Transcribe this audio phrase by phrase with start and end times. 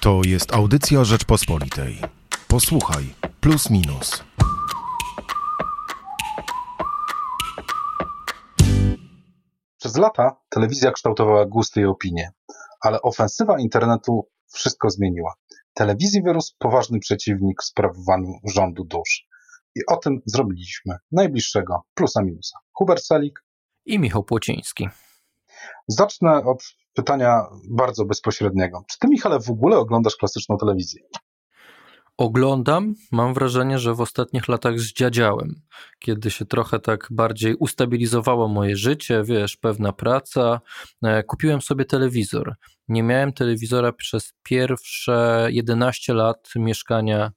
[0.00, 1.98] To jest audycja Rzeczpospolitej.
[2.48, 3.04] Posłuchaj,
[3.40, 4.24] plus minus.
[9.78, 12.30] Przez lata telewizja kształtowała gusty i opinie,
[12.80, 15.34] ale ofensywa internetu wszystko zmieniła.
[15.74, 19.26] Telewizji wyrósł poważny przeciwnik w sprawowaniu rządu dusz.
[19.74, 22.58] I o tym zrobiliśmy najbliższego plusa minusa.
[22.72, 23.44] Hubert Selik
[23.84, 24.88] i Michał Płociński.
[25.88, 26.62] Zacznę od
[26.94, 28.84] pytania bardzo bezpośredniego.
[28.90, 31.02] Czy ty, Michale, w ogóle oglądasz klasyczną telewizję?
[32.20, 35.54] Oglądam, mam wrażenie, że w ostatnich latach zdziadziałem,
[35.98, 40.60] kiedy się trochę tak bardziej ustabilizowało moje życie, wiesz, pewna praca.
[41.02, 42.54] E, kupiłem sobie telewizor.
[42.88, 47.32] Nie miałem telewizora przez pierwsze 11 lat mieszkania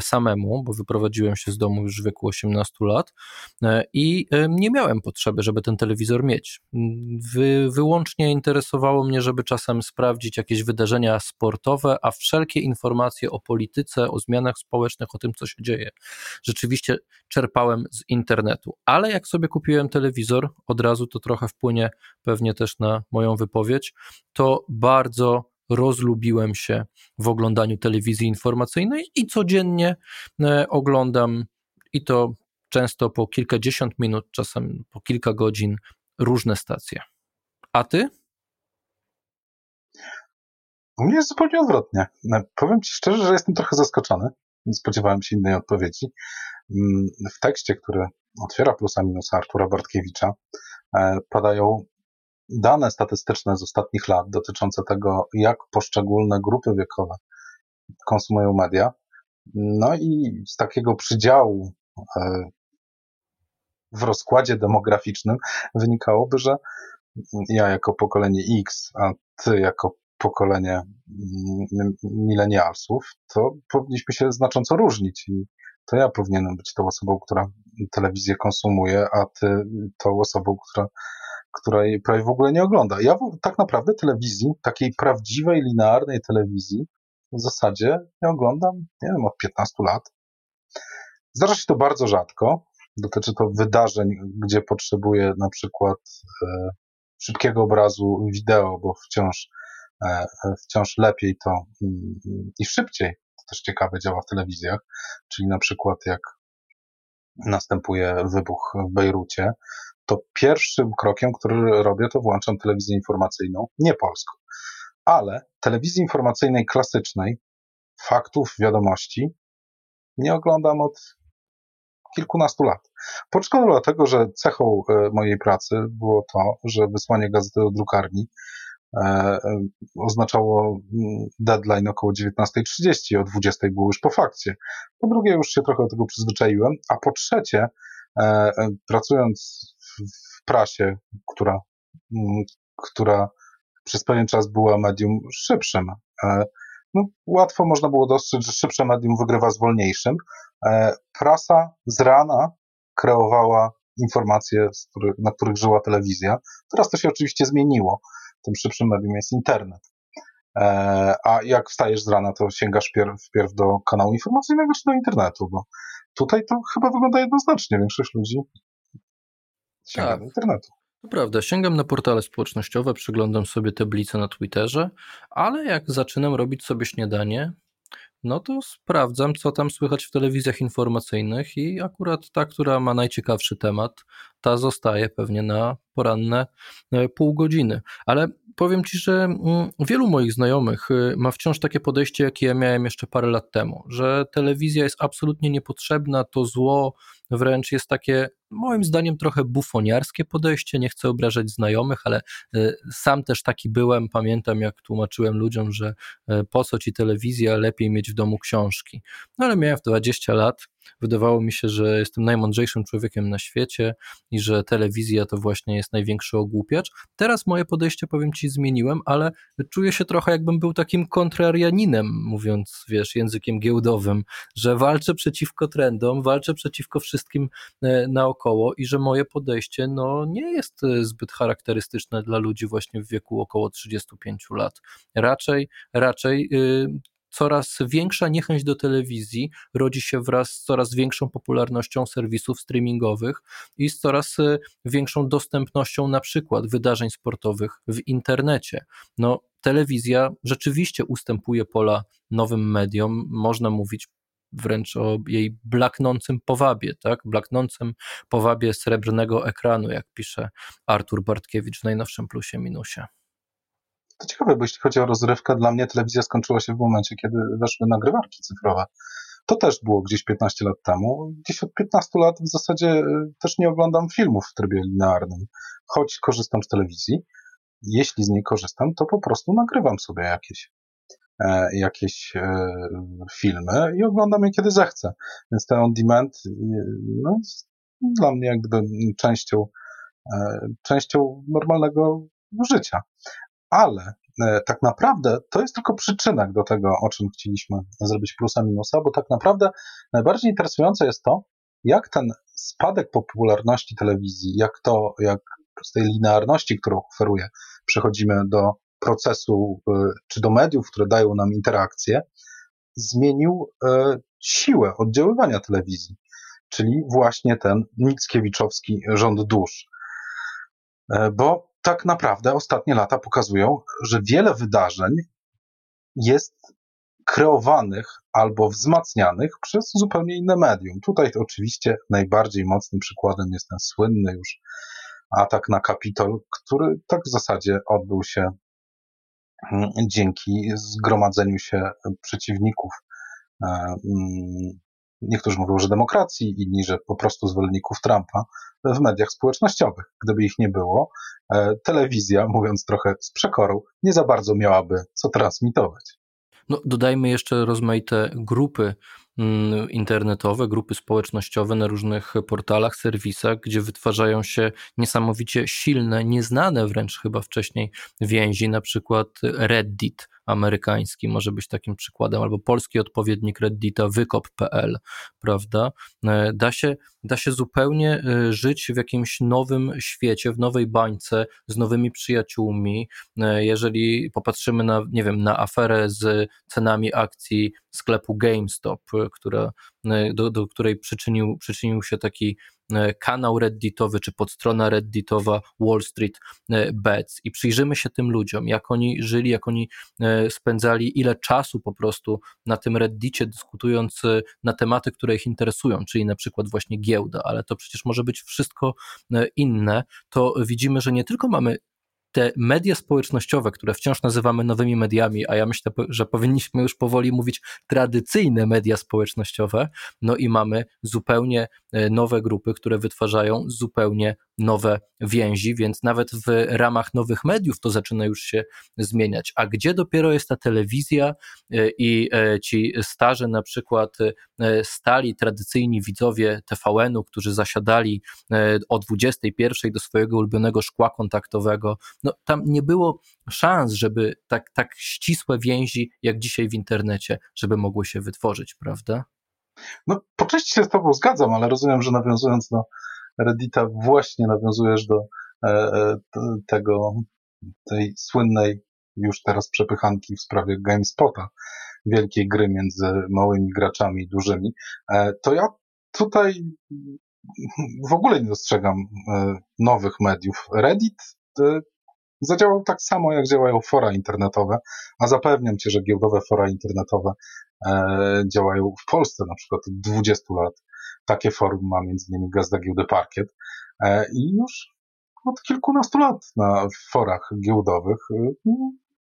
[0.00, 3.12] samemu, bo wyprowadziłem się z domu już w wieku 18 lat
[3.62, 6.60] e, i e, nie miałem potrzeby, żeby ten telewizor mieć.
[7.34, 14.10] Wy, wyłącznie interesowało mnie, żeby czasem sprawdzić jakieś wydarzenia sportowe, a wszelkie informacje o polityce,
[14.10, 15.90] o zmianach społecznych, o tym, co się dzieje,
[16.42, 16.96] rzeczywiście
[17.28, 18.74] czerpałem z internetu.
[18.86, 21.90] Ale jak sobie kupiłem telewizor, od razu to trochę wpłynie
[22.22, 23.94] pewnie też na moją wypowiedź,
[24.32, 26.84] to bardzo rozlubiłem się
[27.18, 29.96] w oglądaniu telewizji informacyjnej i codziennie
[30.42, 31.44] e, oglądam
[31.92, 32.34] i to
[32.68, 35.76] często po kilkadziesiąt minut, czasem po kilka godzin
[36.18, 37.02] różne stacje.
[37.72, 38.08] A ty?
[40.98, 42.06] U mnie jest zupełnie odwrotnie.
[42.32, 44.28] E, powiem ci szczerze, że jestem trochę zaskoczony.
[44.72, 46.06] Spodziewałem się innej odpowiedzi.
[46.70, 48.06] Mm, w tekście, który
[48.42, 50.32] otwiera plusa minusa Artura Bartkiewicza,
[50.96, 51.84] e, padają
[52.48, 57.14] dane statystyczne z ostatnich lat dotyczące tego, jak poszczególne grupy wiekowe
[58.06, 58.92] konsumują media.
[59.54, 61.72] No i z takiego przydziału
[62.16, 62.44] e,
[63.92, 65.36] w rozkładzie demograficznym
[65.74, 66.56] wynikałoby, że
[67.48, 69.12] ja jako pokolenie X, a
[69.44, 70.82] ty jako pokolenie
[71.72, 75.44] mm, milenialsów, to powinniśmy się znacząco różnić i
[75.86, 77.46] to ja powinienem być tą osobą, która
[77.90, 79.62] telewizję konsumuje, a ty
[79.98, 80.86] tą osobą, która
[81.60, 83.00] której prawie w ogóle nie ogląda.
[83.00, 86.86] Ja tak naprawdę telewizji, takiej prawdziwej, linearnej telewizji,
[87.32, 90.02] w zasadzie nie oglądam, nie wiem, od 15 lat.
[91.34, 92.64] Zdarza się to bardzo rzadko.
[92.96, 94.08] Dotyczy to wydarzeń,
[94.44, 95.98] gdzie potrzebuję na przykład
[96.42, 96.68] e,
[97.18, 99.48] szybkiego obrazu wideo, bo wciąż,
[100.04, 100.26] e,
[100.64, 102.20] wciąż lepiej to mm,
[102.58, 104.78] i szybciej, to też ciekawe działa w telewizjach,
[105.28, 106.20] czyli na przykład jak
[107.46, 109.52] następuje wybuch w Bejrucie,
[110.08, 114.32] to pierwszym krokiem, który robię, to włączam telewizję informacyjną, nie polską,
[115.04, 117.38] ale telewizji informacyjnej klasycznej,
[118.00, 119.28] faktów, wiadomości,
[120.18, 121.18] nie oglądam od
[122.16, 122.90] kilkunastu lat.
[123.30, 128.28] Początkowo dlatego, że cechą e, mojej pracy było to, że wysłanie gazety do drukarni
[128.96, 129.38] e, e,
[129.98, 134.56] oznaczało mm, deadline około 19.30, o 20.00 było już po fakcie.
[134.98, 137.68] Po drugie, już się trochę do tego przyzwyczaiłem, a po trzecie,
[138.88, 139.68] pracując
[139.98, 141.60] w prasie, która,
[142.16, 142.44] mm,
[142.76, 143.28] która
[143.84, 145.86] przez pewien czas była medium szybszym.
[146.24, 146.44] E,
[146.94, 150.16] no, łatwo można było dostrzec, że szybsze medium wygrywa z wolniejszym.
[150.66, 152.52] E, prasa z rana
[152.94, 154.68] kreowała informacje,
[155.18, 156.38] na których żyła telewizja.
[156.70, 158.00] Teraz to się oczywiście zmieniło.
[158.42, 159.80] Tym szybszym medium jest internet.
[160.56, 164.92] E, a jak wstajesz z rana, to sięgasz pierw, wpierw do kanału informacyjnego czy do
[164.92, 165.64] internetu, bo
[166.14, 167.78] tutaj to chyba wygląda jednoznacznie.
[167.78, 168.38] Większość ludzi
[169.94, 170.18] tak.
[170.18, 170.68] do internetu.
[171.02, 174.90] To prawda, sięgam na portale społecznościowe, przyglądam sobie tablice na Twitterze,
[175.30, 177.52] ale jak zaczynam robić sobie śniadanie,
[178.24, 183.56] no to sprawdzam, co tam słychać w telewizjach informacyjnych i akurat ta, która ma najciekawszy
[183.56, 184.04] temat,
[184.40, 186.46] ta zostaje pewnie na poranne
[186.92, 187.80] e, pół godziny.
[188.06, 188.28] Ale
[188.58, 192.84] powiem Ci, że mm, wielu moich znajomych y, ma wciąż takie podejście, jakie ja miałem
[192.84, 196.94] jeszcze parę lat temu, że telewizja jest absolutnie niepotrzebna, to zło
[197.30, 202.20] wręcz jest takie moim zdaniem trochę bufoniarskie podejście, nie chcę obrażać znajomych, ale
[202.56, 205.94] y, sam też taki byłem, pamiętam jak tłumaczyłem ludziom, że
[206.30, 209.02] y, po co ci telewizja, lepiej mieć w domu książki.
[209.38, 210.68] No ale miałem w 20 lat,
[211.00, 213.94] wydawało mi się, że jestem najmądrzejszym człowiekiem na świecie
[214.30, 216.90] i że telewizja to właśnie jest największy ogłupiacz.
[217.16, 219.30] Teraz moje podejście, powiem ci, zmieniłem, ale
[219.70, 224.24] czuję się trochę jakbym był takim kontrarianinem, mówiąc, wiesz, językiem giełdowym,
[224.56, 227.48] że walczę przeciwko trendom, walczę przeciwko wszystkim
[227.82, 233.02] e, naokoło i że moje podejście no, nie jest e, zbyt charakterystyczne dla ludzi właśnie
[233.02, 234.80] w wieku około 35 lat.
[235.14, 237.00] Raczej, raczej yy,
[237.30, 243.42] coraz większa niechęć do telewizji rodzi się wraz z coraz większą popularnością serwisów streamingowych
[243.76, 244.36] i z coraz
[244.84, 248.84] większą dostępnością na przykład wydarzeń sportowych w internecie.
[249.18, 254.08] No, telewizja rzeczywiście ustępuje pola nowym mediom, można mówić
[254.52, 257.20] wręcz o jej blaknącym powabie, tak?
[257.24, 257.94] Blaknącym
[258.28, 260.48] powabie srebrnego ekranu, jak pisze
[260.86, 263.00] Artur Bartkiewicz w najnowszym plusie minusie.
[264.18, 267.36] To ciekawe, bo jeśli chodzi o rozrywkę, dla mnie telewizja skończyła się w momencie, kiedy
[267.60, 268.84] weszły nagrywarki cyfrowe.
[269.46, 271.34] To też było gdzieś 15 lat temu.
[271.44, 273.04] Gdzieś od 15 lat w zasadzie y,
[273.42, 275.46] też nie oglądam filmów w trybie linearnym,
[275.86, 277.18] choć korzystam z telewizji.
[277.82, 280.72] Jeśli z niej korzystam, to po prostu nagrywam sobie jakieś
[281.44, 282.68] E, jakieś e,
[283.32, 285.12] filmy i oglądam je kiedy zechcę.
[285.52, 286.42] Więc ten on demand
[287.22, 287.68] no, jest
[288.00, 288.82] dla mnie jakby
[289.16, 289.66] częścią,
[290.32, 292.26] e, częścią normalnego
[292.72, 293.00] życia.
[293.70, 294.14] Ale
[294.66, 299.10] tak naprawdę to jest tylko przyczynek do tego, o czym chcieliśmy zrobić plusa minusa, bo
[299.10, 299.70] tak naprawdę
[300.12, 301.44] najbardziej interesujące jest to,
[301.84, 305.40] jak ten spadek popularności telewizji, jak to, jak
[305.84, 307.48] z tej linearności, którą oferuje,
[307.86, 309.92] przechodzimy do procesu, e,
[310.28, 312.22] czy do mediów, które dają nam interakcję,
[312.96, 316.16] zmienił e, siłę oddziaływania telewizji,
[316.68, 319.86] czyli właśnie ten Mickiewiczowski rząd dusz.
[321.12, 325.16] E, bo tak naprawdę ostatnie lata pokazują, że wiele wydarzeń
[326.16, 326.54] jest
[327.24, 331.00] kreowanych albo wzmacnianych przez zupełnie inne medium.
[331.00, 334.60] Tutaj oczywiście najbardziej mocnym przykładem jest ten słynny już
[335.30, 338.50] atak na Kapitol, który tak w zasadzie odbył się
[340.06, 341.90] dzięki zgromadzeniu się
[342.22, 342.92] przeciwników.
[345.22, 348.44] Niektórzy mówią, że demokracji, inni, że po prostu zwolenników Trumpa
[348.84, 350.04] w mediach społecznościowych.
[350.24, 351.10] Gdyby ich nie było,
[351.54, 356.18] e, telewizja, mówiąc trochę z przekorą, nie za bardzo miałaby co transmitować.
[356.68, 358.94] No, dodajmy jeszcze rozmaite grupy
[359.38, 367.20] mm, internetowe, grupy społecznościowe na różnych portalach, serwisach, gdzie wytwarzają się niesamowicie silne, nieznane wręcz
[367.20, 374.08] chyba wcześniej więzi, na przykład Reddit amerykański może być takim przykładem, albo polski odpowiednik Reddita,
[374.08, 374.98] wykop.pl,
[375.40, 375.90] prawda?
[376.24, 381.46] E, da się, da się zupełnie e, żyć w jakimś nowym świecie, w nowej bańce,
[381.66, 383.08] z nowymi przyjaciółmi.
[383.36, 389.02] E, jeżeli popatrzymy na, nie wiem, na aferę z cenami akcji sklepu GameStop,
[389.32, 389.72] która,
[390.34, 392.56] do, do której przyczynił, przyczynił się taki
[393.20, 396.38] kanał redditowy czy podstrona redditowa Wall Street
[396.70, 397.40] e, Bets.
[397.44, 399.88] I przyjrzymy się tym ludziom, jak oni żyli, jak oni
[400.20, 404.22] e, spędzali, ile czasu po prostu na tym reddicie dyskutując
[404.64, 408.42] na tematy, które ich interesują, czyli na przykład właśnie giełda, ale to przecież może być
[408.42, 408.94] wszystko
[409.56, 411.76] inne, to widzimy, że nie tylko mamy
[412.32, 417.32] te media społecznościowe, które wciąż nazywamy nowymi mediami, a ja myślę, że powinniśmy już powoli
[417.32, 419.88] mówić tradycyjne media społecznościowe,
[420.22, 426.66] no i mamy zupełnie e, nowe grupy, które wytwarzają zupełnie nowe więzi, więc nawet w
[426.68, 428.64] ramach nowych mediów to zaczyna już się
[428.98, 429.52] zmieniać.
[429.56, 431.34] A gdzie dopiero jest ta telewizja
[431.72, 434.18] e, i e, ci starzy, na przykład
[434.82, 438.22] stali tradycyjni widzowie TVN-u, którzy zasiadali
[438.88, 443.20] o 21 do swojego ulubionego szkła kontaktowego, no, tam nie było
[443.50, 449.24] szans, żeby tak, tak ścisłe więzi jak dzisiaj w internecie, żeby mogły się wytworzyć, prawda?
[450.06, 452.82] No, po części się z Tobą zgadzam, ale rozumiem, że nawiązując do
[453.38, 455.26] Reddita, właśnie nawiązujesz do
[455.64, 456.18] e, e,
[456.66, 457.12] tego,
[457.84, 458.82] tej słynnej
[459.16, 461.48] już teraz przepychanki w sprawie GameSpota,
[462.06, 464.72] wielkiej gry między małymi graczami i dużymi.
[465.12, 465.66] E, to ja
[466.12, 466.64] tutaj
[468.10, 468.96] w ogóle nie dostrzegam
[469.28, 470.68] e, nowych mediów.
[470.74, 471.36] Reddit
[472.40, 474.78] zadziałał tak samo, jak działają fora internetowe,
[475.20, 477.32] a zapewniam cię, że giełdowe fora internetowe
[477.86, 480.74] e, działają w Polsce na przykład od 20 lat.
[481.26, 483.54] Takie forum ma między innymi Gazda Giełdy Parkiet
[484.04, 484.88] e, i już
[485.44, 488.70] od kilkunastu lat na forach giełdowych e,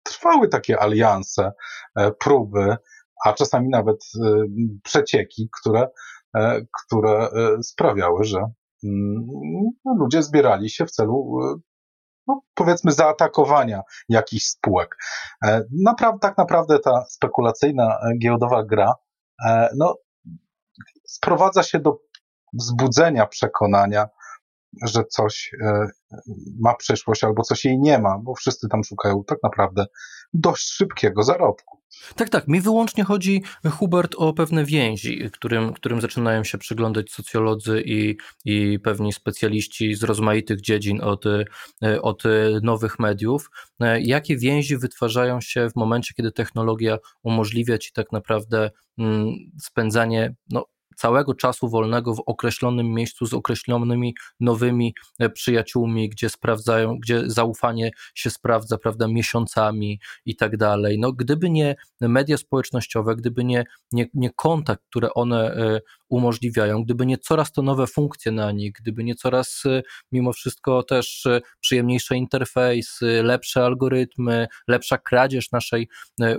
[0.10, 1.52] trwały takie alianse,
[1.96, 2.78] e, próby,
[3.26, 4.46] a czasami nawet e,
[4.84, 5.88] przecieki, które,
[6.36, 7.30] e, które
[7.62, 8.40] sprawiały, że
[8.84, 9.28] mm,
[10.00, 11.38] ludzie zbierali się w celu
[12.30, 14.98] no, powiedzmy, zaatakowania jakichś spółek.
[15.46, 18.94] E, naprawdę, tak naprawdę ta spekulacyjna e, giełdowa gra
[19.46, 19.96] e, no,
[21.08, 21.98] sprowadza się do
[22.54, 24.08] wzbudzenia przekonania,
[24.86, 25.52] że coś
[26.60, 29.86] ma przyszłość albo coś jej nie ma, bo wszyscy tam szukają tak naprawdę
[30.34, 31.79] dość szybkiego zarobku.
[32.16, 32.48] Tak, tak.
[32.48, 38.80] Mi wyłącznie chodzi, Hubert, o pewne więzi, którym, którym zaczynają się przyglądać socjolodzy i, i
[38.80, 41.26] pewni specjaliści z rozmaitych dziedzin od,
[42.02, 42.24] od
[42.62, 43.50] nowych mediów.
[44.00, 50.66] Jakie więzi wytwarzają się w momencie, kiedy technologia umożliwia ci tak naprawdę mm, spędzanie no,
[51.00, 57.92] całego czasu wolnego w określonym miejscu z określonymi nowymi e, przyjaciółmi, gdzie sprawdzają, gdzie zaufanie
[58.16, 61.00] się sprawdza, prawda, miesiącami i tak dalej.
[61.00, 67.06] No, gdyby nie media społecznościowe, gdyby nie, nie, nie kontakt, które one e, umożliwiają, gdyby
[67.06, 71.28] nie coraz to nowe funkcje na nich, gdyby nie coraz e, mimo wszystko też
[71.60, 75.88] przyjemniejsze interfejsy, lepsze algorytmy, lepsza kradzież naszej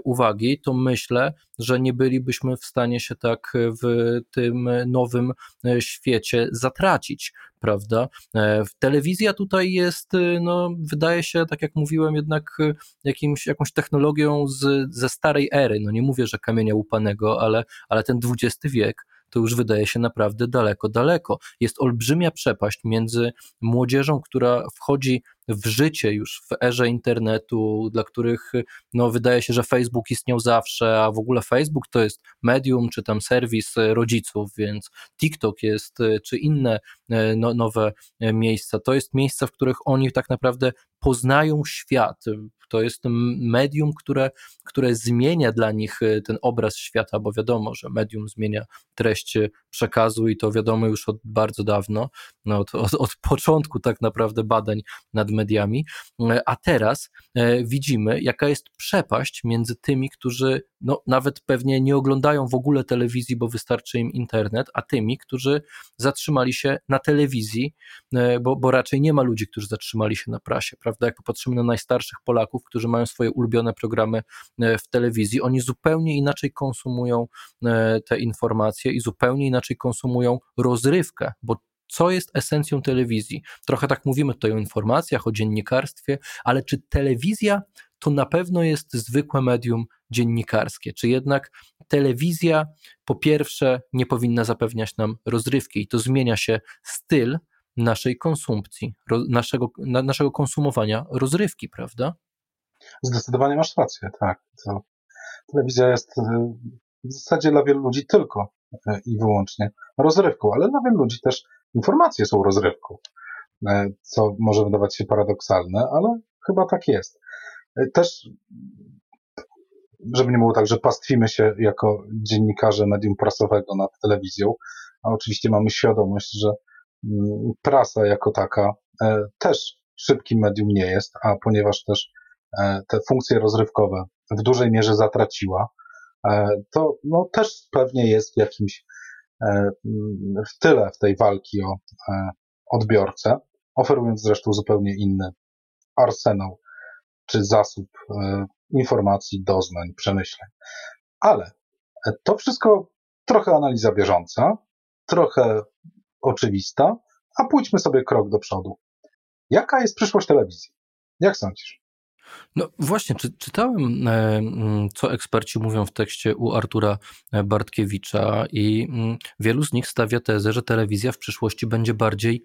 [0.05, 3.53] uwagi, to myślę, że nie bylibyśmy w stanie się tak
[3.83, 4.50] w tym
[4.87, 5.33] nowym
[5.65, 8.09] e, świecie zatracić, prawda?
[8.37, 12.59] E, telewizja tutaj jest, e, no, wydaje się, tak jak mówiłem, jednak
[13.05, 15.79] jakimś, jakąś technologią z, ze starej ery.
[15.81, 20.01] No nie mówię, że kamienia łupanego, ale, ale ten XX wiek to już wydaje się
[20.01, 21.39] naprawdę daleko, daleko.
[21.61, 28.53] Jest olbrzymia przepaść między młodzieżą, która wchodzi w życie już w erze internetu, dla których
[28.95, 33.03] no, wydaje się, że Facebook istniał zawsze, a w ogóle Facebook to jest medium czy
[33.03, 38.81] tam serwis rodziców, więc TikTok jest, czy inne e, no, nowe miejsca.
[38.81, 42.25] To jest miejsca, w których oni tak naprawdę poznają świat.
[42.71, 43.03] To jest
[43.39, 44.31] medium, które,
[44.65, 49.39] które zmienia dla nich e, ten obraz świata, bo wiadomo, że medium zmienia treść
[49.71, 52.11] przekazu i to wiadomo już od bardzo dawno,
[52.45, 54.81] no od, od, od początku tak naprawdę badań
[55.13, 55.85] nad mediami,
[56.21, 61.97] e, a teraz e, widzimy, jaka jest przepaść między tymi, którzy no, nawet pewnie nie
[61.97, 65.63] oglądają w ogóle telewizji, bo wystarczy im internet, a tymi, którzy
[65.97, 67.75] zatrzymali się na telewizji,
[68.41, 71.07] bo, bo raczej nie ma ludzi, którzy zatrzymali się na prasie, prawda?
[71.07, 74.23] Jak popatrzymy na najstarszych Polaków, którzy mają swoje ulubione programy
[74.61, 77.27] e, w telewizji, oni zupełnie inaczej konsumują
[77.65, 81.57] e, te informacje i zupełnie inaczej konsumują rozrywkę, bo
[81.91, 83.43] co jest esencją telewizji?
[83.67, 87.63] Trochę tak mówimy tutaj o informacjach, o dziennikarstwie, ale czy telewizja
[87.99, 90.93] to na pewno jest zwykłe medium dziennikarskie?
[90.93, 91.51] Czy jednak
[91.89, 92.67] telewizja
[93.05, 97.39] po pierwsze nie powinna zapewniać nam rozrywki i to zmienia się styl
[97.77, 98.95] naszej konsumpcji,
[99.29, 102.15] naszego, na, naszego konsumowania rozrywki, prawda?
[103.03, 104.43] Zdecydowanie masz rację, tak.
[104.65, 104.81] To
[105.53, 106.23] telewizja jest y,
[107.05, 111.43] w zasadzie dla wielu ludzi tylko y, i wyłącznie rozrywką, ale dla wielu ludzi też
[111.75, 112.97] informacje są rozrywką,
[113.69, 117.21] y, co może wydawać się paradoksalne, ale chyba tak jest.
[117.95, 118.29] Też,
[120.15, 124.55] żeby nie było tak, że pastwimy się jako dziennikarze medium prasowego nad telewizją,
[125.03, 126.49] a oczywiście mamy świadomość, że
[127.05, 128.75] mm, prasa jako taka
[129.39, 132.11] też szybkim medium nie jest, a ponieważ też
[132.89, 135.69] te funkcje rozrywkowe w dużej mierze zatraciła,
[136.29, 138.85] e, to no, też pewnie jest w jakimś
[139.43, 139.71] e,
[140.49, 141.75] w tyle w tej walki o
[142.71, 143.39] odbiorcę,
[143.75, 145.31] oferując zresztą zupełnie inny
[145.97, 146.61] arsenał
[147.27, 147.87] czy zasób
[148.71, 150.49] informacji, doznań, przemyśleń.
[151.21, 151.51] Ale
[152.25, 152.91] to wszystko
[153.25, 154.57] trochę analiza bieżąca,
[155.07, 155.63] trochę
[156.21, 156.97] oczywista,
[157.39, 158.79] a pójdźmy sobie krok do przodu.
[159.51, 160.71] Jaka jest przyszłość telewizji?
[161.21, 161.80] Jak sądzisz?
[162.57, 166.99] No właśnie, czy, czytałem, e, mm, co eksperci mówią w tekście u Artura
[167.33, 172.43] e, Bartkiewicza, i mm, wielu z nich stawia tezę, że telewizja w przyszłości będzie bardziej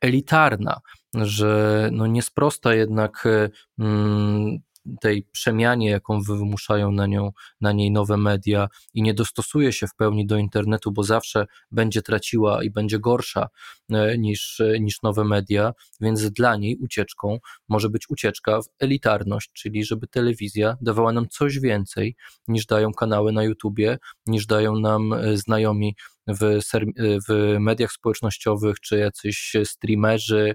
[0.00, 0.80] elitarna,
[1.14, 4.58] że no nie sprosta jednak e, mm,
[5.00, 9.94] tej przemianie, jaką wymuszają na, nią, na niej nowe media i nie dostosuje się w
[9.94, 13.48] pełni do internetu, bo zawsze będzie traciła i będzie gorsza
[13.90, 17.38] e, niż, e, niż nowe media, więc dla niej ucieczką
[17.68, 22.16] może być ucieczka w elitarność, czyli żeby telewizja dawała nam coś więcej
[22.48, 25.96] niż dają kanały na YouTubie, niż dają nam e, znajomi
[26.28, 26.60] w,
[27.28, 30.54] w mediach społecznościowych, czy jacyś streamerzy,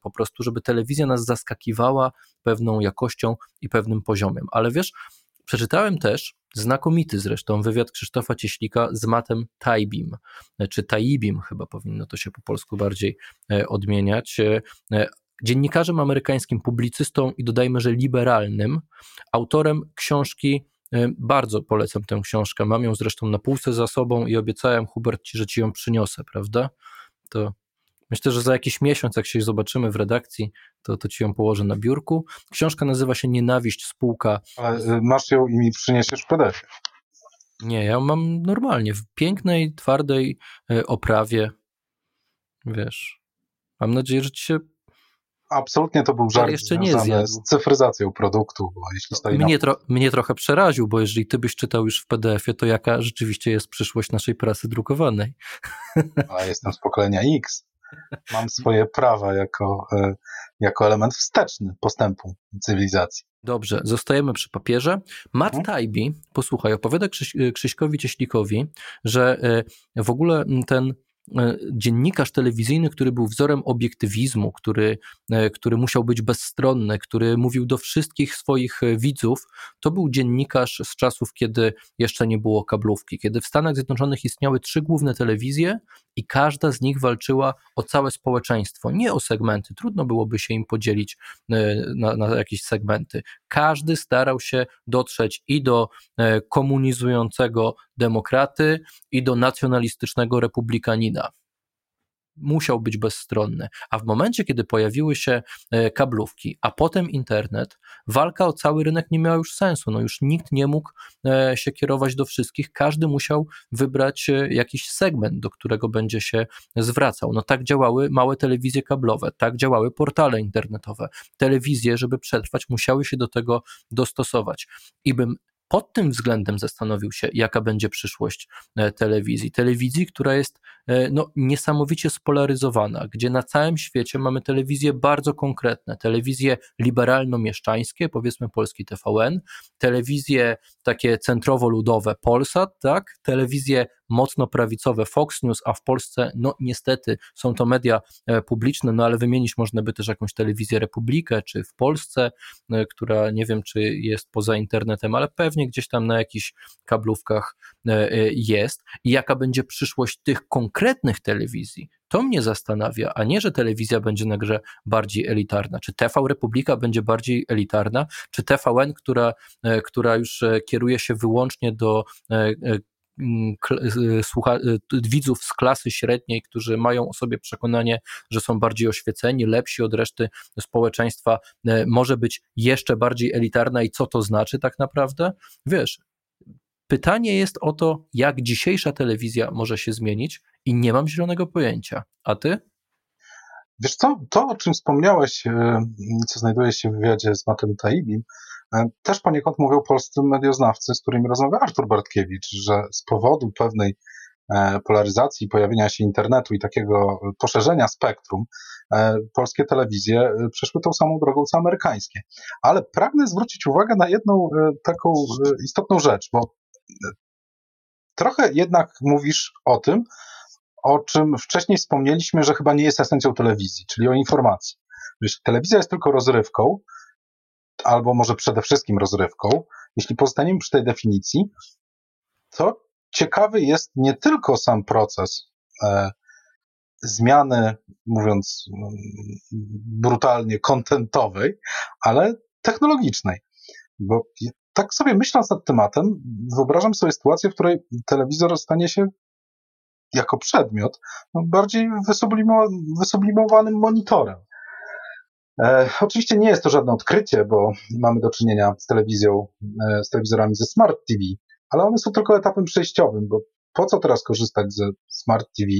[0.00, 4.46] po prostu, żeby telewizja nas zaskakiwała pewną jakością i pewnym poziomem.
[4.52, 4.92] Ale wiesz,
[5.44, 10.10] przeczytałem też znakomity zresztą wywiad Krzysztofa Cieślika z Matem Taibim,
[10.70, 13.16] czy Taibim chyba powinno to się po polsku bardziej
[13.52, 14.40] e, odmieniać.
[14.40, 14.60] E,
[14.92, 15.08] e,
[15.44, 18.80] dziennikarzem amerykańskim, publicystą i dodajmy, że liberalnym,
[19.32, 20.68] autorem książki
[21.18, 22.64] bardzo polecam tę książkę.
[22.64, 26.24] Mam ją zresztą na półce za sobą i obiecałem Hubert ci, że ci ją przyniosę,
[26.24, 26.70] prawda?
[27.30, 27.52] To
[28.10, 30.52] Myślę, że za jakiś miesiąc, jak się zobaczymy w redakcji,
[30.82, 32.24] to, to ci ją położę na biurku.
[32.50, 34.40] Książka nazywa się Nienawiść spółka.
[34.56, 36.62] Ale masz ją i mi przyniesiesz PDF.
[37.62, 40.38] Nie, ja mam normalnie, w pięknej, twardej
[40.70, 41.50] y, oprawie.
[42.66, 43.20] Wiesz,
[43.80, 44.58] mam nadzieję, że ci się
[45.50, 47.26] Absolutnie to był żart jeszcze nie zjadł.
[47.26, 49.60] z cyfryzacją produktu, bo jeśli stoi Mnie, na...
[49.60, 53.50] tro, mnie trochę przeraził, bo jeżeli ty byś czytał już w PDF-ie, to jaka rzeczywiście
[53.50, 55.34] jest przyszłość naszej prasy drukowanej?
[56.38, 57.68] A jestem z pokolenia X.
[58.32, 60.14] Mam swoje prawa jako, e,
[60.60, 63.24] jako element wsteczny postępu cywilizacji.
[63.42, 65.00] Dobrze, zostajemy przy papierze.
[65.32, 65.64] Matt Mhm.
[65.64, 68.66] Taibbi, posłuchaj, opowiada Krzyś, Krzyśkowi Cieślikowi,
[69.04, 69.38] że
[69.96, 70.94] e, w ogóle ten e,
[71.72, 74.98] dziennikarz telewizyjny, który był wzorem obiektywizmu, który,
[75.30, 79.46] e, który musiał być bezstronny, który mówił do wszystkich swoich e, widzów,
[79.80, 84.60] to był dziennikarz z czasów, kiedy jeszcze nie było kablówki, kiedy w Stanach Zjednoczonych istniały
[84.60, 85.78] trzy główne telewizje
[86.16, 89.74] i każda z nich walczyła o całe społeczeństwo, nie o segmenty.
[89.74, 91.16] Trudno byłoby się im podzielić
[91.52, 93.22] e, na, na jakieś segmenty.
[93.48, 98.80] Każdy starał się dotrzeć i do e, komunizującego demokraty,
[99.12, 101.28] i do nacjonalistycznego republikanina.
[102.36, 103.68] Musiał być bezstronny.
[103.90, 109.06] A w momencie, kiedy pojawiły się e, kablówki, a potem internet, walka o cały rynek
[109.10, 109.90] nie miała już sensu.
[109.90, 110.90] No już nikt nie mógł
[111.26, 116.46] e, się kierować do wszystkich, każdy musiał wybrać e, jakiś segment, do którego będzie się
[116.76, 117.32] zwracał.
[117.32, 121.08] No tak działały małe telewizje kablowe, tak działały portale internetowe.
[121.36, 124.68] Telewizje, żeby przetrwać, musiały się do tego dostosować.
[125.04, 125.36] I bym
[125.68, 129.50] pod tym względem zastanowił się, jaka będzie przyszłość e, telewizji.
[129.50, 130.60] Telewizji, która jest
[131.12, 138.84] no, niesamowicie spolaryzowana, gdzie na całym świecie mamy telewizje bardzo konkretne, telewizje liberalno-mieszczańskie, powiedzmy polski
[138.84, 139.40] TVN,
[139.78, 143.18] telewizje takie centrowo-ludowe Polsat, tak?
[143.22, 148.92] telewizje mocno prawicowe Fox News, a w Polsce, no niestety, są to media e, publiczne,
[148.92, 152.30] no ale wymienić można by też jakąś telewizję Republikę, czy w Polsce,
[152.70, 156.54] e, która nie wiem, czy jest poza internetem, ale pewnie gdzieś tam na jakichś
[156.84, 158.84] kablówkach e, jest.
[159.04, 160.77] I jaka będzie przyszłość tych konkretnych
[161.22, 161.88] telewizji?
[162.08, 165.78] To mnie zastanawia, a nie, że telewizja będzie na grze bardziej elitarna.
[165.80, 169.32] Czy TV Republika będzie bardziej elitarna, czy TVN, która,
[169.84, 172.04] która już kieruje się wyłącznie do
[174.22, 174.58] słucha,
[174.92, 177.98] widzów z klasy średniej, którzy mają o sobie przekonanie,
[178.30, 180.28] że są bardziej oświeceni, lepsi od reszty
[180.60, 181.38] społeczeństwa,
[181.86, 185.32] może być jeszcze bardziej elitarna i co to znaczy tak naprawdę?
[185.66, 185.98] Wiesz,
[186.86, 192.02] pytanie jest o to, jak dzisiejsza telewizja może się zmienić i nie mam zielonego pojęcia.
[192.24, 192.58] A ty?
[193.80, 195.44] Wiesz co, to o czym wspomniałeś,
[196.28, 198.22] co znajduje się w wywiadzie z Matem Taibim,
[199.02, 203.96] też poniekąd mówią polscy medioznawcy, z którymi rozmawia Artur Bartkiewicz, że z powodu pewnej
[204.84, 208.44] polaryzacji, pojawienia się internetu i takiego poszerzenia spektrum,
[209.34, 212.20] polskie telewizje przeszły tą samą drogą co amerykańskie.
[212.62, 214.48] Ale pragnę zwrócić uwagę na jedną
[214.84, 215.12] taką
[215.64, 216.54] istotną rzecz, bo
[218.14, 220.04] trochę jednak mówisz o tym,
[220.82, 224.76] o czym wcześniej wspomnieliśmy, że chyba nie jest esencją telewizji, czyli o informacji.
[225.20, 226.78] Jeśli telewizja jest tylko rozrywką,
[227.84, 229.64] albo może przede wszystkim rozrywką,
[229.96, 231.44] jeśli pozostaniemy przy tej definicji,
[232.50, 236.10] to ciekawy jest nie tylko sam proces e,
[237.02, 238.64] zmiany, mówiąc
[240.00, 241.58] brutalnie, kontentowej,
[242.04, 243.38] ale technologicznej.
[243.98, 244.22] Bo
[244.72, 246.22] tak sobie myśląc nad tematem,
[246.56, 249.06] wyobrażam sobie sytuację, w której telewizor stanie się
[250.14, 251.00] jako przedmiot
[251.34, 251.90] no, bardziej
[252.98, 254.36] wysublimowanym monitorem.
[255.62, 259.46] E, oczywiście nie jest to żadne odkrycie, bo mamy do czynienia z telewizją,
[259.90, 261.20] e, z telewizorami ze Smart TV,
[261.70, 263.40] ale one są tylko etapem przejściowym, bo
[263.72, 265.70] po co teraz korzystać ze Smart TV,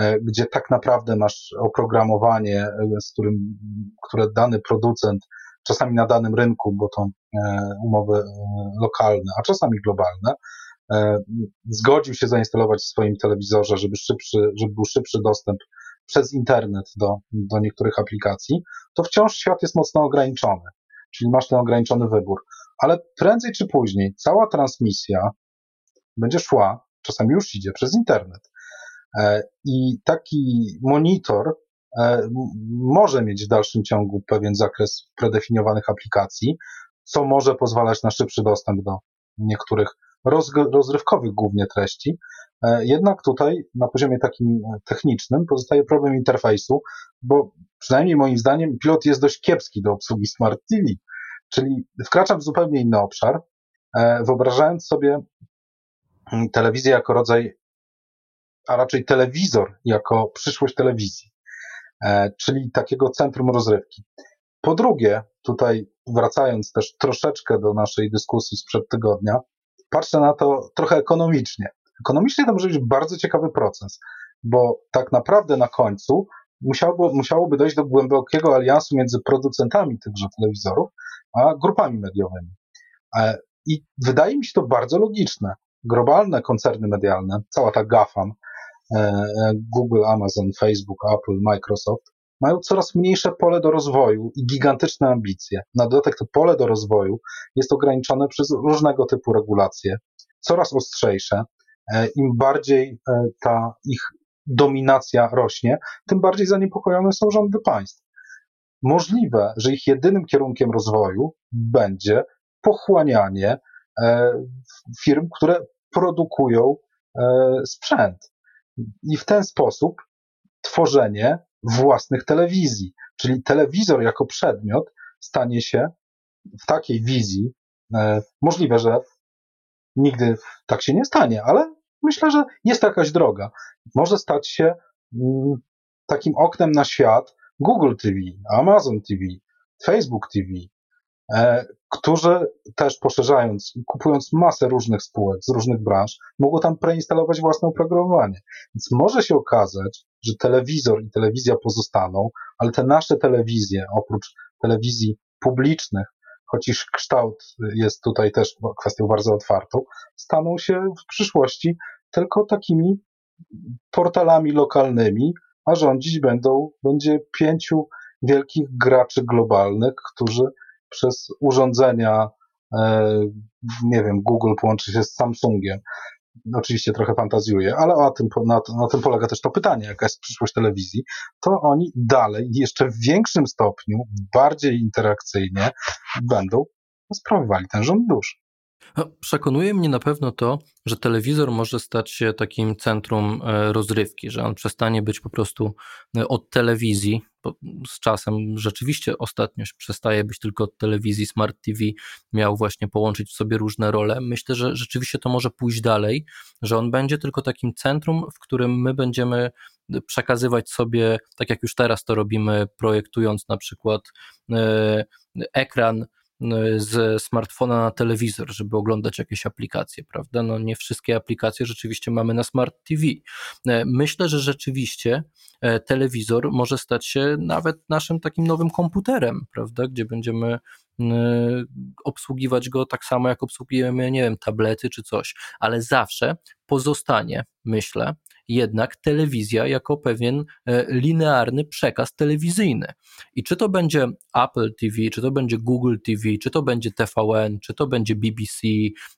[0.00, 2.68] e, gdzie tak naprawdę masz oprogramowanie,
[3.00, 3.58] z którym,
[4.08, 5.22] które dany producent,
[5.66, 7.08] czasami na danym rynku, bo to
[7.86, 8.22] umowy
[8.80, 10.34] lokalne, a czasami globalne,
[11.64, 15.58] zgodził się zainstalować w swoim telewizorze, żeby, szybszy, żeby był szybszy dostęp
[16.06, 18.62] przez internet do, do niektórych aplikacji,
[18.94, 20.62] to wciąż świat jest mocno ograniczony,
[21.10, 22.38] czyli masz ten ograniczony wybór.
[22.78, 25.30] Ale prędzej czy później cała transmisja
[26.16, 28.50] będzie szła, czasami już idzie, przez internet.
[29.64, 31.56] I taki monitor
[32.70, 36.56] może mieć w dalszym ciągu pewien zakres predefiniowanych aplikacji,
[37.04, 38.96] co może pozwalać na szybszy dostęp do
[39.38, 39.88] niektórych
[40.72, 42.18] rozrywkowych głównie treści.
[42.80, 46.82] Jednak tutaj na poziomie takim technicznym pozostaje problem interfejsu,
[47.22, 50.82] bo przynajmniej moim zdaniem pilot jest dość kiepski do obsługi Smart TV,
[51.48, 53.40] czyli wkraczam w zupełnie inny obszar,
[54.26, 55.20] wyobrażając sobie
[56.52, 57.58] telewizję jako rodzaj,
[58.68, 61.30] a raczej telewizor jako przyszłość telewizji,
[62.38, 64.04] czyli takiego centrum rozrywki.
[64.60, 69.40] Po drugie, tutaj wracając też troszeczkę do naszej dyskusji sprzed tygodnia,
[69.94, 71.68] patrzę na to trochę ekonomicznie.
[72.00, 74.00] Ekonomicznie to może być bardzo ciekawy proces,
[74.42, 76.26] bo tak naprawdę na końcu
[76.60, 80.90] musiałoby, musiałoby dojść do głębokiego aliansu między producentami tychże telewizorów,
[81.32, 82.50] a grupami mediowymi.
[83.16, 85.54] E, I wydaje mi się to bardzo logiczne.
[85.84, 88.32] Globalne koncerny medialne, cała ta GAFAM,
[88.96, 89.22] e,
[89.74, 92.13] Google, Amazon, Facebook, Apple, Microsoft,
[92.44, 95.60] mają coraz mniejsze pole do rozwoju i gigantyczne ambicje.
[95.74, 97.20] Na dodatek to pole do rozwoju
[97.56, 99.96] jest ograniczone przez różnego typu regulacje,
[100.40, 101.44] coraz ostrzejsze.
[101.94, 102.98] E, Im bardziej
[103.42, 104.00] ta ich
[104.46, 108.04] dominacja rośnie, tym bardziej zaniepokojone są rządy państw.
[108.82, 112.24] Możliwe, że ich jedynym kierunkiem rozwoju będzie
[112.60, 113.58] pochłanianie
[114.02, 114.32] e,
[115.04, 115.60] firm, które
[115.94, 116.76] produkują
[117.18, 117.22] e,
[117.66, 118.32] sprzęt.
[119.02, 120.02] I w ten sposób
[120.62, 121.38] tworzenie
[121.72, 125.88] własnych telewizji, czyli telewizor jako przedmiot stanie się
[126.62, 127.52] w takiej wizji,
[127.94, 128.98] e, możliwe, że
[129.96, 133.50] nigdy tak się nie stanie, ale myślę, że jest to jakaś droga.
[133.94, 134.74] Może stać się
[135.14, 135.54] mm,
[136.06, 138.16] takim oknem na świat Google TV,
[138.50, 139.20] Amazon TV,
[139.84, 140.48] Facebook TV,
[141.34, 142.46] e, którzy
[142.76, 148.40] też poszerzając, kupując masę różnych spółek z różnych branż, mogą tam preinstalować własne oprogramowanie.
[148.74, 155.18] Więc może się okazać, że telewizor i telewizja pozostaną, ale te nasze telewizje, oprócz telewizji
[155.40, 156.06] publicznych,
[156.46, 159.78] choć kształt jest tutaj też kwestią bardzo otwartą,
[160.16, 161.76] staną się w przyszłości
[162.10, 163.00] tylko takimi
[163.90, 165.32] portalami lokalnymi,
[165.64, 167.88] a rządzić będą, będzie pięciu
[168.22, 170.44] wielkich graczy globalnych, którzy
[170.88, 172.28] przez urządzenia,
[172.72, 173.20] e,
[173.84, 175.78] nie wiem, Google połączy się z Samsungiem.
[176.54, 180.20] Oczywiście trochę fantazjuję, ale o tym, na, na tym polega też to pytanie, jaka jest
[180.20, 181.04] przyszłość telewizji.
[181.40, 183.98] To oni dalej, jeszcze w większym stopniu,
[184.34, 185.70] bardziej interakcyjnie
[186.22, 186.64] będą
[187.14, 188.43] sprawowali ten rząd dusz.
[189.20, 194.44] Przekonuje mnie na pewno to, że telewizor może stać się takim centrum e, rozrywki, że
[194.44, 195.74] on przestanie być po prostu
[196.16, 197.22] e, od telewizji.
[197.88, 201.26] Z czasem rzeczywiście ostatnio przestaje być tylko od telewizji.
[201.26, 201.78] Smart TV
[202.32, 204.20] miał właśnie połączyć w sobie różne role.
[204.20, 206.24] Myślę, że rzeczywiście to może pójść dalej,
[206.62, 209.50] że on będzie tylko takim centrum, w którym my będziemy
[210.06, 214.00] przekazywać sobie, tak jak już teraz to robimy, projektując na przykład
[214.52, 215.04] e,
[215.52, 216.06] ekran
[216.76, 220.42] z smartfona na telewizor, żeby oglądać jakieś aplikacje, prawda?
[220.42, 223.02] No nie wszystkie aplikacje rzeczywiście mamy na Smart TV.
[223.66, 225.22] E, myślę, że rzeczywiście
[225.60, 229.86] e, telewizor może stać się nawet naszym takim nowym komputerem, prawda?
[229.86, 230.58] Gdzie będziemy
[232.04, 238.14] obsługiwać go tak samo, jak obsługujemy, nie wiem, tablety czy coś, ale zawsze pozostanie, myślę,
[238.48, 242.86] jednak telewizja jako pewien e, linearny przekaz telewizyjny.
[243.34, 247.60] I czy to będzie Apple TV, czy to będzie Google TV, czy to będzie TVN,
[247.60, 248.58] czy to będzie BBC,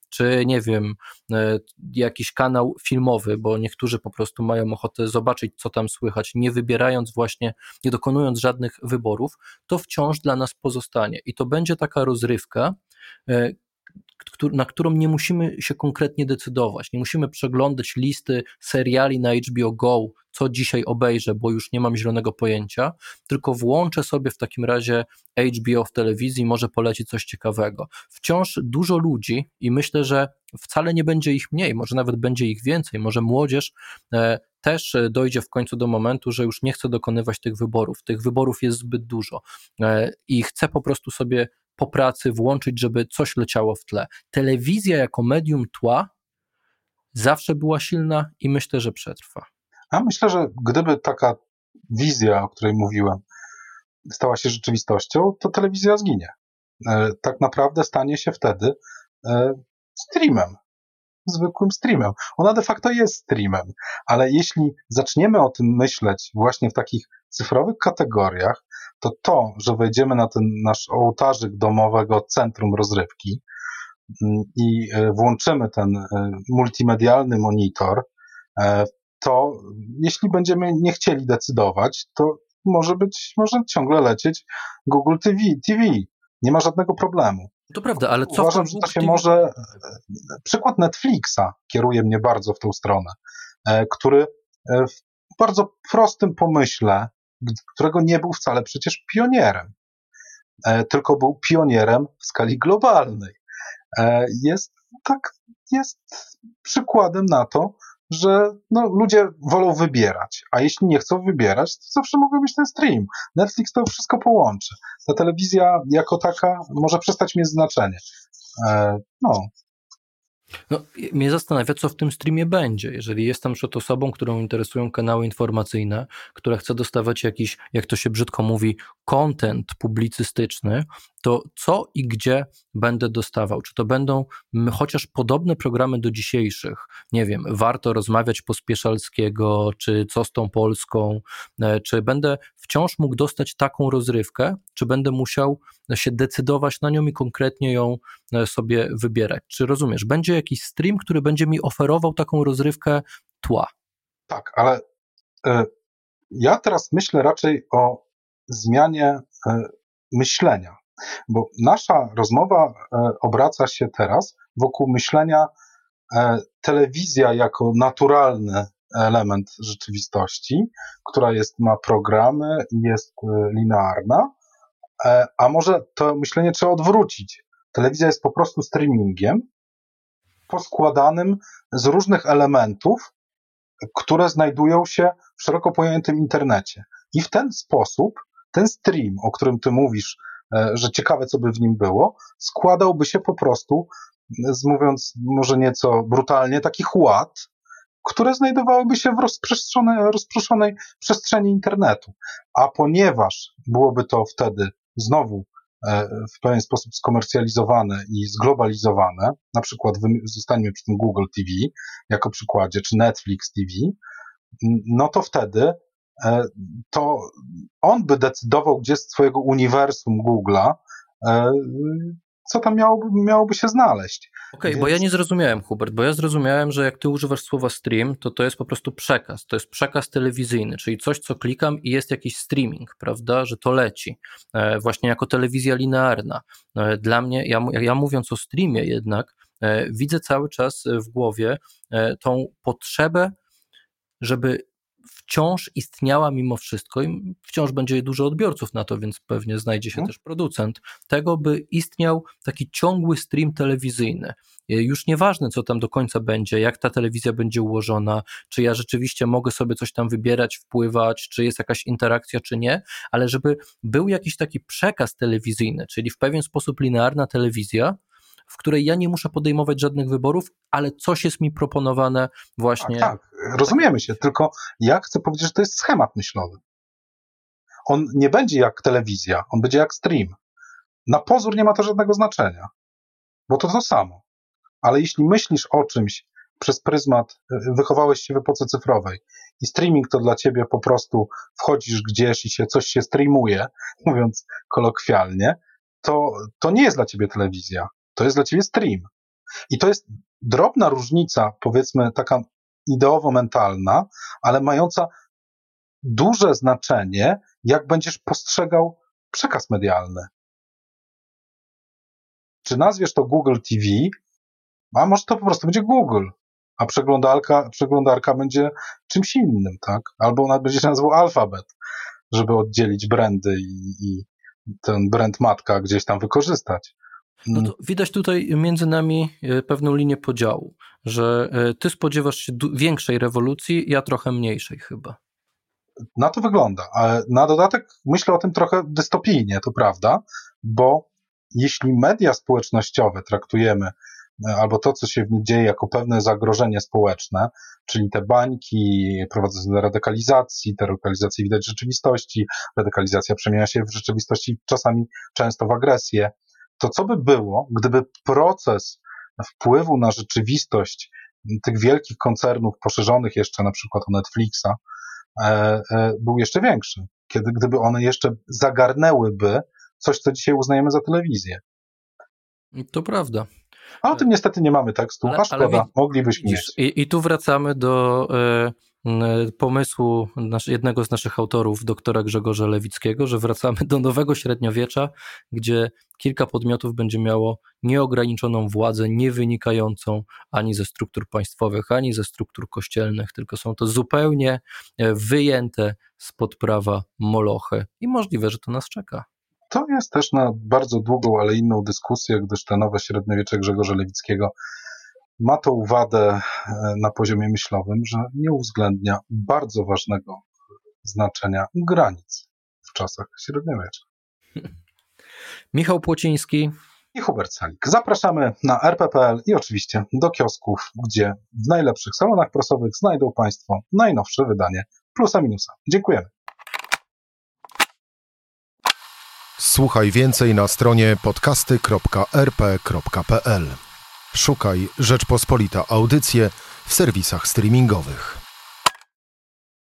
[0.08, 0.94] czy nie wiem,
[1.32, 1.58] e,
[1.92, 7.14] jakiś kanał filmowy, bo niektórzy po prostu mają ochotę zobaczyć, co tam słychać, nie wybierając
[7.14, 9.32] właśnie, nie dokonując żadnych wyborów,
[9.66, 11.18] to wciąż dla nas pozostanie.
[11.26, 12.74] I to będzie taka rozrywka,
[13.28, 13.52] e,
[14.52, 16.92] na którą nie musimy się konkretnie decydować.
[16.92, 21.96] Nie musimy przeglądać listy seriali na HBO Go, co dzisiaj obejrzę, bo już nie mam
[21.96, 22.92] zielonego pojęcia,
[23.26, 25.04] tylko włączę sobie w takim razie
[25.38, 27.86] HBO w telewizji może poleci coś ciekawego.
[28.10, 30.28] Wciąż dużo ludzi i myślę, że
[30.60, 33.72] wcale nie będzie ich mniej, może nawet będzie ich więcej, może młodzież
[34.12, 38.02] e, też dojdzie w końcu do momentu, że już nie chce dokonywać tych wyborów.
[38.02, 39.42] Tych wyborów jest zbyt dużo
[39.80, 44.06] e, i chce po prostu sobie po pracy włączyć, żeby coś leciało w tle.
[44.30, 46.08] Telewizja jako medium tła
[47.12, 49.46] zawsze była silna i myślę, że przetrwa.
[49.90, 51.34] A myślę, że gdyby taka
[51.90, 53.18] wizja, o której mówiłem,
[54.12, 56.28] stała się rzeczywistością, to telewizja zginie.
[56.88, 58.74] E, tak naprawdę stanie się wtedy
[59.26, 59.52] e,
[59.94, 60.56] streamem.
[61.26, 62.12] Zwykłym streamem.
[62.36, 63.72] Ona de facto jest streamem,
[64.06, 68.64] ale jeśli zaczniemy o tym myśleć właśnie w takich cyfrowych kategoriach,
[69.00, 73.42] to to, że wejdziemy na ten nasz ołtarzyk domowego centrum rozrywki
[74.22, 78.02] mm, i e, włączymy ten e, multimedialny monitor,
[78.60, 78.84] e,
[79.20, 79.52] to
[80.00, 84.44] jeśli będziemy nie chcieli decydować, to może być, może ciągle lecieć
[84.86, 85.84] Google TV, TV.
[86.42, 87.48] Nie ma żadnego problemu.
[87.74, 89.50] To prawda, ale co Uważam, że to się może.
[90.44, 91.40] Przykład Netflixa
[91.72, 93.10] kieruje mnie bardzo w tą stronę,
[93.90, 94.26] który
[94.68, 97.08] w bardzo prostym pomyśle
[97.74, 99.72] którego nie był wcale przecież pionierem,
[100.66, 103.34] e, tylko był pionierem w skali globalnej.
[103.98, 104.72] E, jest
[105.04, 105.32] tak,
[105.72, 105.98] jest
[106.62, 107.74] przykładem na to,
[108.10, 112.66] że no, ludzie wolą wybierać, a jeśli nie chcą wybierać, to zawsze mogą być ten
[112.66, 113.06] stream.
[113.36, 114.74] Netflix to wszystko połączy.
[115.06, 117.98] Ta telewizja jako taka może przestać mieć znaczenie.
[118.68, 119.48] E, no.
[120.70, 120.80] No,
[121.12, 122.92] mnie zastanawia, co w tym streamie będzie.
[122.92, 128.10] Jeżeli jestem przed osobą, którą interesują kanały informacyjne, która chce dostawać jakiś, jak to się
[128.10, 130.84] brzydko mówi, content publicystyczny,
[131.22, 133.62] to co i gdzie będę dostawał?
[133.62, 134.24] Czy to będą
[134.72, 136.86] chociaż podobne programy do dzisiejszych?
[137.12, 141.20] Nie wiem, warto rozmawiać pospieszalskiego, czy co z tą Polską?
[141.62, 145.60] E, czy będę wciąż mógł dostać taką rozrywkę, czy będę musiał
[145.94, 147.96] się decydować na nią i konkretnie ją
[148.32, 149.42] e, sobie wybierać?
[149.46, 150.04] Czy rozumiesz?
[150.04, 153.02] Będzie jakiś stream, który będzie mi oferował taką rozrywkę
[153.40, 153.66] tła.
[154.26, 154.80] Tak, ale
[155.46, 155.50] y,
[156.30, 158.06] ja teraz myślę raczej o
[158.48, 159.50] zmianie y,
[160.12, 160.76] myślenia,
[161.28, 165.46] bo nasza rozmowa y, obraca się teraz wokół myślenia
[166.60, 170.64] telewizja jako naturalny element rzeczywistości,
[171.04, 173.14] która jest, ma programy i jest
[173.56, 174.32] linearna,
[175.38, 177.44] a może to myślenie trzeba odwrócić.
[177.72, 179.42] Telewizja jest po prostu streamingiem,
[180.48, 181.36] poskładanym
[181.72, 183.12] z różnych elementów,
[183.94, 186.84] które znajdują się w szeroko pojętym internecie.
[187.14, 188.14] I w ten sposób
[188.52, 190.16] ten stream, o którym ty mówisz,
[190.56, 193.88] e, że ciekawe, co by w nim było, składałby się po prostu,
[194.64, 197.48] mówiąc może nieco brutalnie, takich ład,
[198.10, 202.12] które znajdowałyby się w rozproszonej, rozproszonej przestrzeni internetu.
[202.54, 205.44] A ponieważ byłoby to wtedy znowu
[205.86, 211.48] E, w pewien sposób skomercjalizowane i zglobalizowane, na przykład zostańmy przy tym Google TV
[212.10, 213.68] jako przykładzie, czy Netflix TV,
[214.86, 215.72] no to wtedy
[216.24, 216.44] e,
[216.90, 217.18] to
[217.80, 220.74] on by decydował, gdzie z swojego uniwersum Google'a
[221.26, 221.52] e,
[222.48, 224.30] co tam miałoby, miałoby się znaleźć.
[224.52, 227.68] Okej, okay, bo ja nie zrozumiałem, Hubert, bo ja zrozumiałem, że jak ty używasz słowa
[227.68, 231.82] stream, to to jest po prostu przekaz, to jest przekaz telewizyjny, czyli coś, co klikam
[231.82, 234.18] i jest jakiś streaming, prawda, że to leci,
[234.54, 236.40] e, właśnie jako telewizja linearna.
[236.76, 241.58] E, dla mnie, ja, ja mówiąc o streamie jednak, e, widzę cały czas w głowie
[242.20, 243.30] tą potrzebę,
[244.20, 244.58] żeby
[245.10, 249.94] wciąż istniała mimo wszystko i wciąż będzie dużo odbiorców na to, więc pewnie znajdzie się
[249.94, 250.06] hmm.
[250.06, 254.32] też producent, tego by istniał taki ciągły stream telewizyjny.
[254.68, 259.26] Już nieważne, co tam do końca będzie, jak ta telewizja będzie ułożona, czy ja rzeczywiście
[259.26, 264.08] mogę sobie coś tam wybierać, wpływać, czy jest jakaś interakcja, czy nie, ale żeby był
[264.08, 267.96] jakiś taki przekaz telewizyjny, czyli w pewien sposób linearna telewizja,
[268.46, 272.28] w której ja nie muszę podejmować żadnych wyborów, ale coś jest mi proponowane
[272.58, 272.98] właśnie.
[272.98, 273.58] Tak, tak.
[273.60, 276.58] rozumiemy się, tylko ja chcę powiedzieć, że to jest schemat myślowy.
[277.86, 280.28] On nie będzie jak telewizja, on będzie jak stream.
[281.06, 282.68] Na pozór nie ma to żadnego znaczenia,
[283.48, 284.22] bo to to samo.
[284.82, 286.26] Ale jeśli myślisz o czymś
[286.58, 287.40] przez pryzmat,
[287.76, 289.18] wychowałeś się w epoce cyfrowej
[289.60, 291.28] i streaming to dla ciebie po prostu
[291.58, 293.66] wchodzisz gdzieś i się coś się streamuje,
[294.06, 295.56] mówiąc kolokwialnie,
[296.00, 297.88] to, to nie jest dla ciebie telewizja.
[298.16, 299.00] To jest dla ciebie stream.
[299.70, 300.06] I to jest
[300.42, 302.42] drobna różnica, powiedzmy, taka
[302.86, 304.04] ideowo-mentalna,
[304.42, 305.08] ale mająca
[306.02, 308.98] duże znaczenie, jak będziesz postrzegał
[309.30, 310.26] przekaz medialny.
[312.62, 313.84] Czy nazwiesz to Google TV,
[314.96, 316.28] a może to po prostu będzie Google,
[316.76, 318.70] a przeglądarka, przeglądarka będzie
[319.08, 320.02] czymś innym, tak?
[320.18, 321.64] Albo ona będzie się nazywał Alphabet,
[322.32, 324.24] żeby oddzielić brandy i, i
[324.82, 326.96] ten brand matka gdzieś tam wykorzystać.
[327.46, 332.52] No to widać tutaj między nami e, pewną linię podziału, że e, ty spodziewasz się
[332.74, 335.16] większej rewolucji, ja trochę mniejszej chyba.
[336.16, 336.88] Na to wygląda.
[336.92, 340.22] Ale na dodatek myślę o tym trochę dystopijnie, to prawda,
[340.62, 341.08] bo
[341.54, 343.86] jeśli media społecznościowe traktujemy
[344.48, 347.48] e, albo to, co się w nich dzieje, jako pewne zagrożenie społeczne,
[347.86, 352.46] czyli te bańki prowadzące do radykalizacji, te radykalizacje widać w rzeczywistości,
[352.76, 356.30] radykalizacja przemienia się w rzeczywistości czasami często w agresję,
[356.78, 359.00] to co by było, gdyby proces
[359.46, 361.10] wpływu na rzeczywistość
[361.64, 364.68] tych wielkich koncernów poszerzonych jeszcze na przykład o Netflixa
[365.42, 369.60] e, e, był jeszcze większy, kiedy gdyby one jeszcze zagarnęłyby
[369.98, 371.58] coś, co dzisiaj uznajemy za telewizję.
[372.92, 373.46] To prawda.
[374.02, 376.72] A o tym niestety nie mamy tekstu, ale, a szkoda, ale, moglibyśmy mieć.
[376.76, 378.72] I, I, tu wracamy do e,
[379.58, 385.08] pomysłu nasz, jednego z naszych autorów, doktora Grzegorza Lewickiego, że wracamy do nowego średniowiecza,
[385.52, 392.24] gdzie kilka podmiotów będzie miało nieograniczoną władzę, nie wynikającą ani ze struktur państwowych, ani ze
[392.24, 394.60] struktur kościelnych, tylko są to zupełnie
[394.98, 399.24] e, wyjęte spod prawa molochy i możliwe, że to nas czeka.
[399.70, 404.50] To jest też na bardzo długą, ale inną dyskusję, gdyż te nowe średniowiecze Grzegorza Lewickiego
[405.40, 406.40] ma to uwadę e,
[407.02, 410.40] na poziomie myślowym, że nie uwzględnia bardzo ważnego
[411.02, 412.48] znaczenia granic
[412.82, 414.02] w czasach średniowiecza.
[415.74, 416.70] Michał Płociński.
[417.14, 417.88] i Hubert Salik.
[417.88, 424.44] Zapraszamy na rp.pl i oczywiście do kiosków, gdzie w najlepszych salonach prasowych znajdą Państwo najnowsze
[424.44, 425.72] wydanie Plusa Minusa.
[425.92, 426.26] Dziękujemy.
[429.58, 433.66] Słuchaj więcej na stronie podcasty.rp.pl.
[434.34, 436.50] Szukaj Rzeczpospolita Audycje
[436.86, 438.45] w serwisach streamingowych.